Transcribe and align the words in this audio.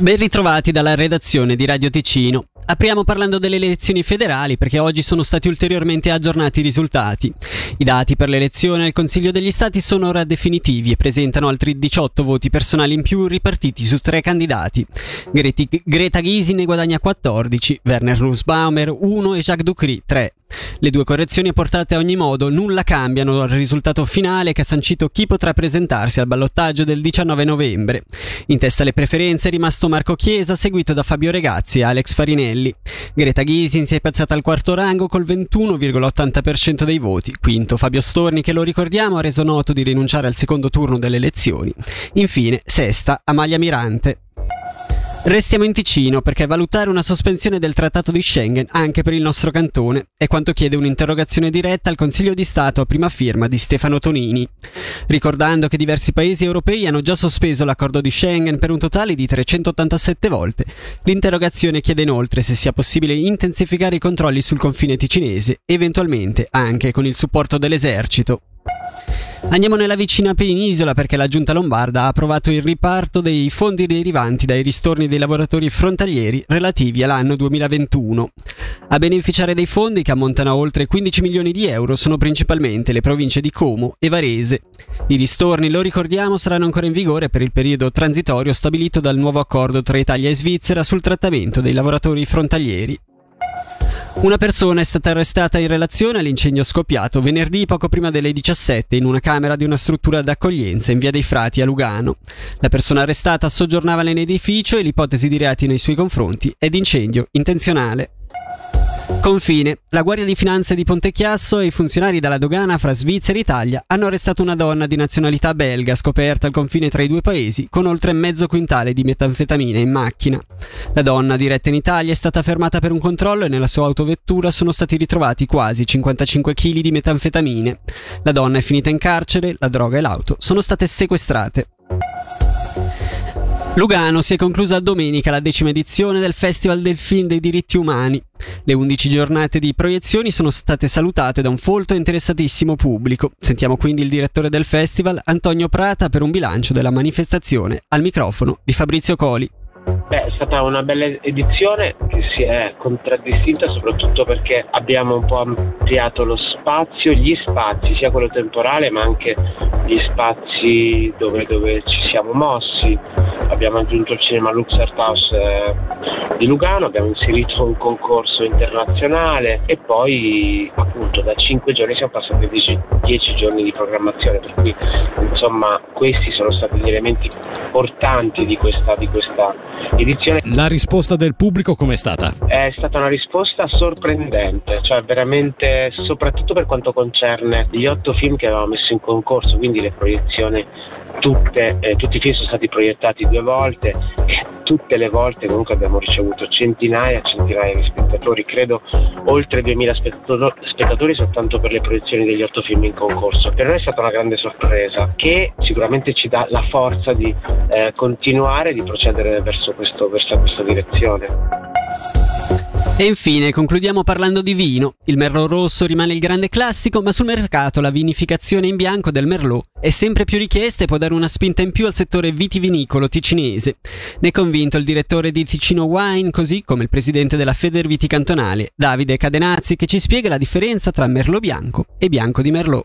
Ben 0.00 0.16
ritrovati 0.16 0.72
dalla 0.72 0.94
redazione 0.94 1.56
di 1.56 1.66
Radio 1.66 1.90
Ticino. 1.90 2.49
Apriamo 2.70 3.02
parlando 3.02 3.40
delle 3.40 3.56
elezioni 3.56 4.04
federali 4.04 4.56
perché 4.56 4.78
oggi 4.78 5.02
sono 5.02 5.24
stati 5.24 5.48
ulteriormente 5.48 6.12
aggiornati 6.12 6.60
i 6.60 6.62
risultati. 6.62 7.32
I 7.78 7.82
dati 7.82 8.14
per 8.14 8.28
l'elezione 8.28 8.84
al 8.84 8.92
Consiglio 8.92 9.32
degli 9.32 9.50
Stati 9.50 9.80
sono 9.80 10.06
ora 10.06 10.22
definitivi 10.22 10.92
e 10.92 10.96
presentano 10.96 11.48
altri 11.48 11.80
18 11.80 12.22
voti 12.22 12.48
personali 12.48 12.94
in 12.94 13.02
più 13.02 13.26
ripartiti 13.26 13.84
su 13.84 13.98
tre 13.98 14.20
candidati. 14.20 14.86
Greti, 15.32 15.68
Greta 15.84 16.20
Gysi 16.20 16.54
ne 16.54 16.64
guadagna 16.64 17.00
14, 17.00 17.80
Werner 17.82 18.20
Nussbaumer 18.20 18.96
1 19.00 19.34
e 19.34 19.40
Jacques 19.40 19.64
Ducry 19.64 20.02
3. 20.06 20.34
Le 20.80 20.90
due 20.90 21.04
correzioni 21.04 21.50
apportate 21.50 21.94
a 21.94 21.98
ogni 21.98 22.16
modo 22.16 22.50
nulla 22.50 22.82
cambiano 22.82 23.40
al 23.40 23.48
risultato 23.48 24.04
finale 24.04 24.52
che 24.52 24.62
ha 24.62 24.64
sancito 24.64 25.08
chi 25.08 25.26
potrà 25.26 25.52
presentarsi 25.52 26.20
al 26.20 26.26
ballottaggio 26.26 26.84
del 26.84 27.00
19 27.00 27.44
novembre. 27.44 28.02
In 28.46 28.58
testa 28.58 28.82
alle 28.82 28.92
preferenze 28.92 29.48
è 29.48 29.50
rimasto 29.50 29.88
Marco 29.88 30.16
Chiesa, 30.16 30.56
seguito 30.56 30.92
da 30.92 31.02
Fabio 31.02 31.30
Regazzi 31.30 31.80
e 31.80 31.84
Alex 31.84 32.14
Farinelli. 32.14 32.59
Greta 33.14 33.42
Ghisin 33.42 33.86
si 33.86 33.94
è 33.94 34.00
piazzata 34.00 34.34
al 34.34 34.42
quarto 34.42 34.74
rango 34.74 35.06
col 35.06 35.24
21,80% 35.24 36.84
dei 36.84 36.98
voti. 36.98 37.34
Quinto 37.40 37.76
Fabio 37.76 38.00
Storni, 38.00 38.42
che 38.42 38.52
lo 38.52 38.62
ricordiamo, 38.62 39.16
ha 39.16 39.22
reso 39.22 39.42
noto 39.42 39.72
di 39.72 39.82
rinunciare 39.82 40.26
al 40.26 40.34
secondo 40.34 40.70
turno 40.70 40.98
delle 40.98 41.16
elezioni. 41.16 41.72
Infine, 42.14 42.60
sesta 42.64 43.22
Amalia 43.24 43.58
Mirante. 43.58 44.18
Restiamo 45.22 45.64
in 45.64 45.74
Ticino 45.74 46.22
perché 46.22 46.46
valutare 46.46 46.88
una 46.88 47.02
sospensione 47.02 47.58
del 47.58 47.74
trattato 47.74 48.10
di 48.10 48.22
Schengen 48.22 48.64
anche 48.70 49.02
per 49.02 49.12
il 49.12 49.20
nostro 49.20 49.50
cantone 49.50 50.06
è 50.16 50.26
quanto 50.26 50.54
chiede 50.54 50.76
un'interrogazione 50.76 51.50
diretta 51.50 51.90
al 51.90 51.96
Consiglio 51.96 52.32
di 52.32 52.42
Stato 52.42 52.80
a 52.80 52.86
prima 52.86 53.10
firma 53.10 53.46
di 53.46 53.58
Stefano 53.58 53.98
Tonini. 53.98 54.48
Ricordando 55.06 55.68
che 55.68 55.76
diversi 55.76 56.14
paesi 56.14 56.46
europei 56.46 56.86
hanno 56.86 57.02
già 57.02 57.16
sospeso 57.16 57.66
l'accordo 57.66 58.00
di 58.00 58.10
Schengen 58.10 58.58
per 58.58 58.70
un 58.70 58.78
totale 58.78 59.14
di 59.14 59.26
387 59.26 60.28
volte, 60.30 60.64
l'interrogazione 61.04 61.82
chiede 61.82 62.00
inoltre 62.00 62.40
se 62.40 62.54
sia 62.54 62.72
possibile 62.72 63.12
intensificare 63.12 63.96
i 63.96 64.00
controlli 64.00 64.40
sul 64.40 64.58
confine 64.58 64.96
ticinese, 64.96 65.60
eventualmente 65.66 66.48
anche 66.50 66.92
con 66.92 67.04
il 67.04 67.14
supporto 67.14 67.58
dell'esercito. 67.58 68.40
Andiamo 69.48 69.74
nella 69.74 69.96
vicina 69.96 70.34
penisola 70.34 70.94
perché 70.94 71.16
la 71.16 71.26
giunta 71.26 71.52
lombarda 71.52 72.02
ha 72.02 72.08
approvato 72.08 72.50
il 72.50 72.62
riparto 72.62 73.20
dei 73.20 73.50
fondi 73.50 73.86
derivanti 73.86 74.46
dai 74.46 74.62
ristorni 74.62 75.08
dei 75.08 75.18
lavoratori 75.18 75.68
frontalieri 75.70 76.44
relativi 76.46 77.02
all'anno 77.02 77.34
2021. 77.34 78.30
A 78.90 78.98
beneficiare 78.98 79.54
dei 79.54 79.66
fondi, 79.66 80.02
che 80.02 80.12
ammontano 80.12 80.50
a 80.50 80.56
oltre 80.56 80.86
15 80.86 81.22
milioni 81.22 81.52
di 81.52 81.66
euro, 81.66 81.96
sono 81.96 82.16
principalmente 82.16 82.92
le 82.92 83.00
province 83.00 83.40
di 83.40 83.50
Como 83.50 83.94
e 83.98 84.08
Varese. 84.08 84.60
I 85.08 85.16
ristorni, 85.16 85.70
lo 85.70 85.80
ricordiamo, 85.80 86.36
saranno 86.36 86.66
ancora 86.66 86.86
in 86.86 86.92
vigore 86.92 87.28
per 87.28 87.42
il 87.42 87.50
periodo 87.50 87.90
transitorio 87.90 88.52
stabilito 88.52 89.00
dal 89.00 89.16
nuovo 89.16 89.40
accordo 89.40 89.82
tra 89.82 89.98
Italia 89.98 90.28
e 90.28 90.36
Svizzera 90.36 90.84
sul 90.84 91.00
trattamento 91.00 91.60
dei 91.60 91.72
lavoratori 91.72 92.24
frontalieri. 92.24 93.00
Una 94.12 94.36
persona 94.36 94.80
è 94.82 94.84
stata 94.84 95.10
arrestata 95.10 95.58
in 95.58 95.68
relazione 95.68 96.18
all'incendio 96.18 96.62
scoppiato 96.62 97.22
venerdì 97.22 97.64
poco 97.64 97.88
prima 97.88 98.10
delle 98.10 98.32
17 98.32 98.96
in 98.96 99.04
una 99.04 99.20
camera 99.20 99.56
di 99.56 99.64
una 99.64 99.78
struttura 99.78 100.20
d'accoglienza 100.20 100.92
in 100.92 100.98
via 100.98 101.10
dei 101.10 101.22
Frati 101.22 101.62
a 101.62 101.64
Lugano. 101.64 102.16
La 102.58 102.68
persona 102.68 103.02
arrestata 103.02 103.48
soggiornava 103.48 104.02
nell'edificio 104.02 104.76
e 104.76 104.82
l'ipotesi 104.82 105.28
di 105.28 105.38
reati 105.38 105.66
nei 105.66 105.78
suoi 105.78 105.94
confronti 105.96 106.54
è 106.58 106.68
di 106.68 106.78
incendio 106.78 107.28
intenzionale. 107.30 108.10
Confine. 109.18 109.78
La 109.90 110.02
Guardia 110.02 110.24
di 110.24 110.34
Finanza 110.34 110.74
di 110.74 110.84
Pontechiasso 110.84 111.58
e 111.58 111.66
i 111.66 111.70
funzionari 111.70 112.20
della 112.20 112.38
dogana 112.38 112.78
fra 112.78 112.94
Svizzera 112.94 113.36
e 113.36 113.40
Italia 113.40 113.84
hanno 113.86 114.06
arrestato 114.06 114.42
una 114.42 114.54
donna 114.54 114.86
di 114.86 114.96
nazionalità 114.96 115.54
belga 115.54 115.94
scoperta 115.94 116.46
al 116.46 116.52
confine 116.52 116.88
tra 116.88 117.02
i 117.02 117.08
due 117.08 117.20
paesi 117.20 117.66
con 117.68 117.86
oltre 117.86 118.12
mezzo 118.12 118.46
quintale 118.46 118.92
di 118.92 119.02
metanfetamina 119.02 119.78
in 119.78 119.90
macchina. 119.90 120.40
La 120.94 121.02
donna, 121.02 121.36
diretta 121.36 121.68
in 121.68 121.74
Italia, 121.74 122.12
è 122.12 122.16
stata 122.16 122.42
fermata 122.42 122.78
per 122.78 122.92
un 122.92 122.98
controllo 122.98 123.44
e 123.44 123.48
nella 123.48 123.68
sua 123.68 123.86
autovettura 123.86 124.50
sono 124.50 124.72
stati 124.72 124.96
ritrovati 124.96 125.46
quasi 125.46 125.86
55 125.86 126.54
kg 126.54 126.80
di 126.80 126.90
metanfetamine. 126.90 127.80
La 128.22 128.32
donna 128.32 128.58
è 128.58 128.62
finita 128.62 128.90
in 128.90 128.98
carcere, 128.98 129.56
la 129.58 129.68
droga 129.68 129.98
e 129.98 130.00
l'auto 130.00 130.36
sono 130.38 130.60
state 130.60 130.86
sequestrate. 130.86 131.66
Lugano 133.74 134.20
si 134.20 134.34
è 134.34 134.36
conclusa 134.36 134.80
domenica 134.80 135.30
la 135.30 135.38
decima 135.38 135.70
edizione 135.70 136.18
del 136.18 136.32
Festival 136.32 136.82
del 136.82 136.96
Film 136.96 137.28
dei 137.28 137.38
diritti 137.38 137.76
umani. 137.76 138.20
Le 138.64 138.74
11 138.74 139.08
giornate 139.08 139.60
di 139.60 139.74
proiezioni 139.74 140.32
sono 140.32 140.50
state 140.50 140.88
salutate 140.88 141.40
da 141.40 141.48
un 141.48 141.56
folto 141.56 141.94
e 141.94 141.96
interessatissimo 141.96 142.74
pubblico. 142.74 143.30
Sentiamo 143.38 143.76
quindi 143.76 144.02
il 144.02 144.08
direttore 144.08 144.50
del 144.50 144.64
festival, 144.64 145.20
Antonio 145.22 145.68
Prata, 145.68 146.08
per 146.08 146.22
un 146.22 146.32
bilancio 146.32 146.72
della 146.72 146.90
manifestazione 146.90 147.84
al 147.88 148.02
microfono 148.02 148.58
di 148.64 148.72
Fabrizio 148.72 149.14
Coli. 149.14 149.48
Beh, 150.10 150.24
è 150.24 150.30
stata 150.30 150.60
una 150.62 150.82
bella 150.82 151.04
edizione 151.20 151.94
che 152.08 152.20
si 152.34 152.42
è 152.42 152.74
contraddistinta 152.78 153.68
soprattutto 153.68 154.24
perché 154.24 154.66
abbiamo 154.68 155.14
un 155.14 155.24
po' 155.24 155.38
ampliato 155.38 156.24
lo 156.24 156.34
spazio, 156.36 157.12
gli 157.12 157.32
spazi, 157.36 157.94
sia 157.94 158.10
quello 158.10 158.26
temporale 158.26 158.90
ma 158.90 159.02
anche 159.02 159.36
gli 159.86 159.96
spazi 160.10 161.14
dove, 161.16 161.46
dove 161.46 161.84
ci 161.86 162.08
siamo 162.08 162.32
mossi. 162.32 162.98
Abbiamo 163.50 163.78
aggiunto 163.78 164.14
il 164.14 164.18
cinema 164.18 164.50
Lux 164.50 164.76
Art 164.78 164.98
House 164.98 165.32
eh, 165.32 165.74
di 166.40 166.46
Lugano, 166.46 166.86
abbiamo 166.86 167.08
inserito 167.08 167.62
un 167.62 167.76
concorso 167.76 168.44
internazionale 168.44 169.60
e 169.66 169.76
poi 169.76 170.72
appunto 170.74 171.20
da 171.20 171.34
5 171.34 171.74
giorni 171.74 171.94
siamo 171.94 172.12
passati 172.12 172.46
a 172.46 172.48
10 173.04 173.34
giorni 173.36 173.62
di 173.62 173.70
programmazione, 173.72 174.38
per 174.38 174.54
cui 174.54 174.74
insomma 175.28 175.78
questi 175.92 176.32
sono 176.32 176.50
stati 176.50 176.78
gli 176.78 176.88
elementi 176.88 177.28
portanti 177.70 178.46
di 178.46 178.56
questa, 178.56 178.96
di 178.96 179.06
questa 179.08 179.54
edizione. 179.96 180.38
La 180.54 180.66
risposta 180.66 181.14
del 181.14 181.34
pubblico 181.36 181.74
com'è 181.74 181.96
stata? 181.96 182.32
È 182.46 182.72
stata 182.74 182.96
una 182.96 183.08
risposta 183.08 183.66
sorprendente, 183.68 184.80
cioè 184.80 185.02
veramente 185.02 185.92
soprattutto 185.94 186.54
per 186.54 186.64
quanto 186.64 186.94
concerne 186.94 187.66
gli 187.70 187.84
otto 187.84 188.14
film 188.14 188.36
che 188.36 188.46
avevamo 188.46 188.68
messo 188.68 188.94
in 188.94 189.00
concorso, 189.00 189.58
quindi 189.58 189.82
le 189.82 189.92
proiezioni 189.92 190.64
tutte, 191.18 191.76
eh, 191.80 191.96
tutti 191.96 192.16
i 192.16 192.20
film 192.20 192.34
sono 192.34 192.48
stati 192.48 192.68
proiettati 192.68 193.28
due 193.28 193.42
volte 193.42 193.94
e 194.26 194.39
tutte 194.70 194.96
le 194.96 195.08
volte 195.08 195.48
comunque 195.48 195.74
abbiamo 195.74 195.98
ricevuto 195.98 196.46
centinaia 196.46 197.18
e 197.18 197.22
centinaia 197.24 197.74
di 197.74 197.82
spettatori, 197.82 198.44
credo 198.44 198.82
oltre 199.24 199.62
2000 199.62 199.94
spettatori 199.94 201.12
soltanto 201.16 201.58
per 201.58 201.72
le 201.72 201.80
proiezioni 201.80 202.24
degli 202.24 202.42
otto 202.42 202.62
film 202.62 202.84
in 202.84 202.94
concorso. 202.94 203.52
Per 203.52 203.66
noi 203.66 203.78
è 203.78 203.80
stata 203.80 204.00
una 204.00 204.10
grande 204.10 204.36
sorpresa 204.36 205.12
che 205.16 205.54
sicuramente 205.58 206.14
ci 206.14 206.28
dà 206.28 206.46
la 206.50 206.62
forza 206.70 207.12
di 207.12 207.34
eh, 207.72 207.92
continuare, 207.96 208.72
di 208.72 208.82
procedere 208.84 209.40
verso, 209.40 209.72
questo, 209.72 210.08
verso 210.08 210.38
questa 210.38 210.62
direzione. 210.62 211.69
E 213.00 213.06
infine 213.06 213.50
concludiamo 213.50 214.04
parlando 214.04 214.42
di 214.42 214.52
vino. 214.52 214.96
Il 215.06 215.16
Merlot 215.16 215.48
rosso 215.48 215.86
rimane 215.86 216.12
il 216.12 216.18
grande 216.18 216.50
classico, 216.50 217.00
ma 217.00 217.12
sul 217.12 217.24
mercato 217.24 217.80
la 217.80 217.88
vinificazione 217.88 218.66
in 218.66 218.76
bianco 218.76 219.10
del 219.10 219.26
Merlot 219.26 219.68
è 219.80 219.88
sempre 219.88 220.24
più 220.24 220.36
richiesta 220.36 220.84
e 220.84 220.86
può 220.86 220.98
dare 220.98 221.14
una 221.14 221.26
spinta 221.26 221.62
in 221.62 221.72
più 221.72 221.86
al 221.86 221.94
settore 221.94 222.30
vitivinicolo 222.30 223.08
ticinese. 223.08 223.78
Ne 224.20 224.28
è 224.28 224.30
convinto 224.30 224.76
il 224.76 224.84
direttore 224.84 225.32
di 225.32 225.46
Ticino 225.46 225.84
Wine, 225.84 226.30
così 226.30 226.62
come 226.62 226.82
il 226.82 226.90
presidente 226.90 227.38
della 227.38 227.54
Federviti 227.54 228.06
cantonale, 228.06 228.72
Davide 228.76 229.16
Cadenazzi, 229.16 229.76
che 229.76 229.86
ci 229.86 229.98
spiega 229.98 230.28
la 230.28 230.36
differenza 230.36 230.90
tra 230.90 231.06
Merlot 231.06 231.40
bianco 231.40 231.86
e 231.96 232.10
bianco 232.10 232.42
di 232.42 232.50
Merlot. 232.50 232.84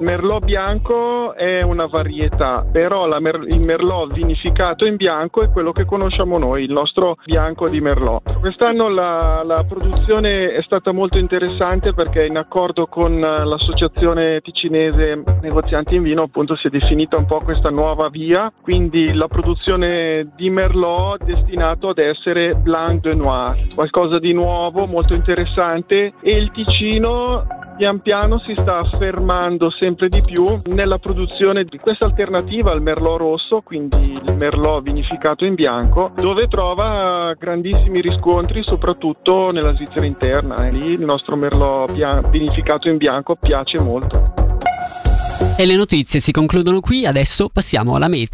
Merlot 0.00 0.44
bianco 0.44 1.34
è 1.34 1.62
una 1.62 1.86
varietà, 1.86 2.66
però 2.70 3.06
mer- 3.20 3.46
il 3.46 3.60
Merlot 3.60 4.12
vinificato 4.12 4.86
in 4.86 4.96
bianco 4.96 5.42
è 5.42 5.50
quello 5.50 5.72
che 5.72 5.84
conosciamo 5.84 6.36
noi, 6.36 6.64
il 6.64 6.72
nostro 6.72 7.16
bianco 7.24 7.68
di 7.68 7.80
Merlot. 7.80 8.38
Quest'anno 8.38 8.88
la, 8.88 9.42
la 9.44 9.64
produzione 9.64 10.52
è 10.52 10.62
stata 10.62 10.92
molto 10.92 11.18
interessante 11.18 11.94
perché 11.94 12.26
in 12.26 12.36
accordo 12.36 12.86
con 12.86 13.18
l'associazione 13.18 14.40
ticinese 14.40 15.22
negozianti 15.40 15.94
in 15.94 16.02
vino 16.02 16.22
appunto 16.24 16.56
si 16.56 16.66
è 16.66 16.70
definita 16.70 17.16
un 17.16 17.26
po' 17.26 17.38
questa 17.38 17.70
nuova 17.70 18.08
via, 18.08 18.52
quindi 18.60 19.14
la 19.14 19.28
produzione 19.28 20.32
di 20.34 20.50
Merlot 20.50 21.24
destinato 21.24 21.90
ad 21.90 21.98
essere 21.98 22.54
Blanc 22.54 23.00
de 23.00 23.14
Noir, 23.14 23.56
qualcosa 23.74 24.18
di 24.18 24.32
nuovo, 24.32 24.86
molto 24.86 25.14
interessante 25.14 26.12
e 26.20 26.36
il 26.36 26.50
Ticino 26.50 27.62
pian 27.76 28.00
piano 28.00 28.38
si 28.38 28.54
sta 28.56 28.78
affermando 28.78 29.70
sempre 29.70 30.08
di 30.08 30.22
più 30.22 30.44
nella 30.66 30.98
produzione 30.98 31.64
di 31.64 31.78
questa 31.78 32.04
alternativa 32.04 32.70
al 32.70 32.82
merlot 32.82 33.18
rosso, 33.18 33.60
quindi 33.62 34.12
il 34.12 34.36
merlot 34.36 34.82
vinificato 34.82 35.44
in 35.44 35.54
bianco, 35.54 36.12
dove 36.14 36.46
trova 36.46 37.34
grandissimi 37.38 38.00
riscontri 38.00 38.62
soprattutto 38.62 39.50
nella 39.50 39.74
Svizzera 39.74 40.06
interna 40.06 40.66
e 40.66 40.70
lì 40.70 40.92
il 40.92 41.04
nostro 41.04 41.36
merlot 41.36 41.92
vinificato 42.30 42.88
in 42.88 42.96
bianco 42.96 43.34
piace 43.36 43.80
molto. 43.80 44.32
E 45.56 45.66
le 45.66 45.76
notizie 45.76 46.20
si 46.20 46.32
concludono 46.32 46.80
qui, 46.80 47.06
adesso 47.06 47.48
passiamo 47.48 47.96
alla 47.96 48.08
meteo. 48.08 48.32